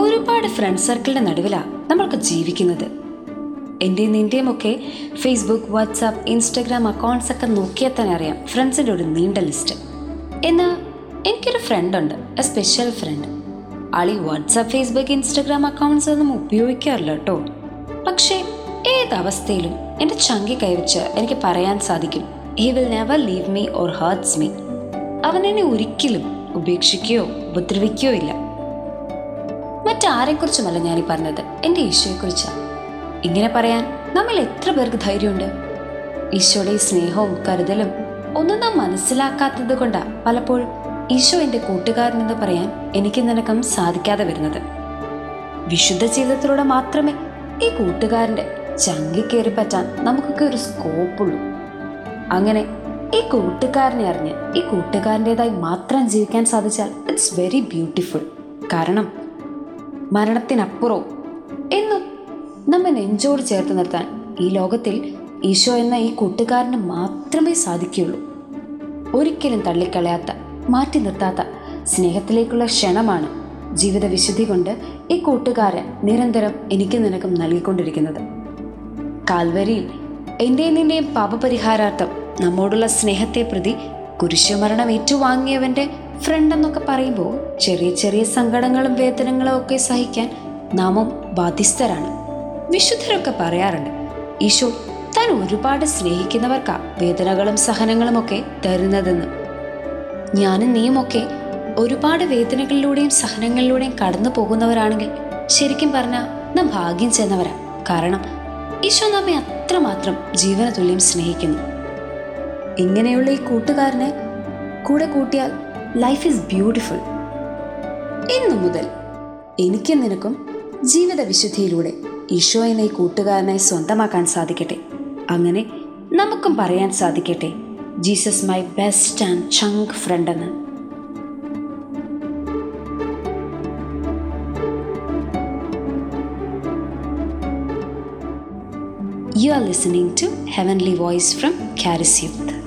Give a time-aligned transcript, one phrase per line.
[0.00, 2.84] ഒരുപാട് ഫ്രണ്ട് സർക്കിളിന്റെ നടുവിലാണ് നമ്മൾക്ക് ജീവിക്കുന്നത്.
[3.82, 4.80] എന്റെയും നിന്റെയും ഒക്കെ
[5.14, 9.74] ഫേസ്ബുക്ക് വാട്സാപ്പ് ഇൻസ്റ്റഗ്രാം അക്കൗണ്ട്സ് ഒക്കെ നോക്കിയാൽ തന്നെ അറിയാം ഫ്രണ്ട്സിന്റെ ഒരു നീണ്ട ലിസ്റ്റ്
[10.46, 10.72] എന്നാൽ
[11.28, 13.28] എനിക്കൊരു ഫ്രണ്ട് ഉണ്ട് എ സ്പെഷ്യൽ ഫ്രണ്ട്
[13.94, 17.36] ആളി വാട്സാപ്പ് ഫേസ്ബുക്ക് ഇൻസ്റ്റഗ്രാം അക്കൗണ്ട്സ് ഒന്നും ഉപയോഗിക്കാറില്ല കേട്ടോ
[18.06, 18.44] പക്ഷേ
[18.90, 22.41] ഏതവസ്ഥയിലും എന്റെ ചങ്കി കൈവച്ച് എനിക്ക് പറയാൻ സാധിക്കും.
[22.58, 24.48] He will never leave me or hurts me
[25.24, 28.32] അവൻ എന്നെ ഒരിക്കലും ഉപേക്ഷിക്കുകയോ ഉപദ്രവിക്കുകയോ ഇല്ല.
[29.86, 31.40] മറ്റാരെക്കുറിച്ചുമല്ല ഞാനീ പറഞ്ഞത്.
[31.40, 32.54] എന്റെ ഈശോയെക്കുറിച്ചാണ്.
[33.24, 35.44] ഇങ്ങനെ പറയാൻ നമ്മൾ എത്ര പേർക്ക് ധൈര്യമുണ്ട്?
[36.34, 37.88] ഈശോയുടെ ഈ സ്നേഹവും കരുതലും
[38.36, 40.68] ഒന്നും നാം മനസ്സിലാക്കാത്തത് കൊണ്ടാണ് പലപ്പോഴും
[41.10, 44.62] ഈശോ എന്റെ കൂട്ടുകാരനെന്ന് പറയാൻ എനിക്ക് നിനക്കും സാധിക്കാതെ വരുന്നത്.
[45.68, 47.12] വിശുദ്ധ ജീവിതത്തിലൂടെ മാത്രമേ
[47.62, 51.51] ഈ കൂട്ടുകാരന്റെ ചങ്കി കയറി പറ്റാൻ നമുക്കൊക്കെ ഒരു സ്കോപ്പുള്ളൂ
[52.32, 52.62] അങ്ങനെ
[53.16, 58.20] ഈ കൂട്ടുകാരനെ അറിഞ്ഞ് ഈ കൂട്ടുകാരന്റെതായി മാത്രം ജീവിക്കാൻ സാധിച്ചാൽ ഇറ്റ്സ് വെരി ബ്യൂട്ടിഫുൾ
[58.72, 59.12] കാരണം
[60.12, 61.04] മരണത്തിനപ്പുറവും
[61.72, 62.02] എന്നും
[62.68, 64.06] നമ്മെ നെഞ്ചോട് ചേർത്ത് നിർത്താൻ
[64.40, 68.18] ഈ ലോകത്തിൽ ഈശോ എന്ന ഈ കൂട്ടുകാരന് മാത്രമേ സാധിക്കുകയുള്ളൂ.
[69.14, 70.32] ഒരിക്കലും തള്ളിക്കളയാത്ത
[70.68, 71.40] മാറ്റി നിർത്താത്ത
[71.84, 73.28] സ്നേഹത്തിലേക്കുള്ള ക്ഷണമാണ്
[73.76, 74.70] ജീവിത വിശുദ്ധി കൊണ്ട്
[75.10, 78.20] ഈ കൂട്ടുകാരൻ നിരന്തരം എനിക്ക് നിനക്കും നൽകിക്കൊണ്ടിരിക്കുന്നത്.
[79.30, 79.90] കാൽവരിയിൽ
[80.40, 83.74] എന്റെയും നിന്റെയും പാപപരിഹാരാർത്ഥം നമ്മോടുള്ള സ്നേഹത്തെ പ്രതി
[84.22, 90.30] കുരിശുമരണം ഏറ്റുവാങ്ങിയവന്റെ ഫ്രണ്ട് എന്നൊക്കെ പറയുമ്പോൾ ചെറിയ ചെറിയ സങ്കടങ്ങളും വേദനകളും ഒക്കെ സഹിക്കാൻ
[90.74, 92.06] നാമും ബാധ്യസ്ഥരാണ്.
[92.70, 93.90] വിശുദ്ധരൊക്കെ പറയാറുണ്ട്
[94.44, 94.68] ഈശോ
[95.16, 99.26] താൻ ഒരുപാട് സ്നേഹിക്കുന്നവർക്കാ വേദനകളും സഹനങ്ങളും ഒക്കെ തരുന്നതെന്ന്.
[100.34, 101.22] ഞാനും നീയുമൊക്കെ
[101.76, 105.10] ഒരുപാട് വേദനകളിലൂടെയും സഹനങ്ങളിലൂടെയും കടന്നു പോകുന്നവരാണെങ്കിൽ
[105.46, 107.84] ശരിക്കും പറഞ്ഞാൽ നാം ഭാഗ്യം ചെന്നവരാ.
[107.90, 108.24] കാരണം
[108.84, 111.71] ഈശോ നമ്മെ അത്രമാത്രം ജീവനതുല്യം സ്നേഹിക്കുന്നു.
[112.78, 114.12] ഇങ്ങനെയുള്ള ഈ കൂട്ടുകാരനെ
[114.88, 115.50] കൂടെ കൂട്ടിയാൽ
[115.96, 116.96] ലൈഫ് ഈസ് ബ്യൂട്ടിഫുൾ
[118.32, 118.86] ഇന്നു മുതൽ
[119.60, 120.46] എനിക്കും നിനക്കും
[120.84, 121.92] ജീവിത വിശുദ്ധിയിലൂടെ
[122.30, 124.76] ഈശോയെന്ന എന്ന ഈ കൂട്ടുകാരനെ സ്വന്തമാക്കാൻ സാധിക്കട്ടെ.
[125.30, 125.66] അങ്ങനെ
[126.12, 127.52] നമുക്കും പറയാൻ സാധിക്കട്ടെ.
[127.98, 130.62] ജീസസ് മൈ ബെസ്റ്റ് ആൻഡ് ചങ്ക് ഫ്രണ്ട് എന്ന്.
[139.44, 142.61] You are listening to heavenly voice from Charis Youth.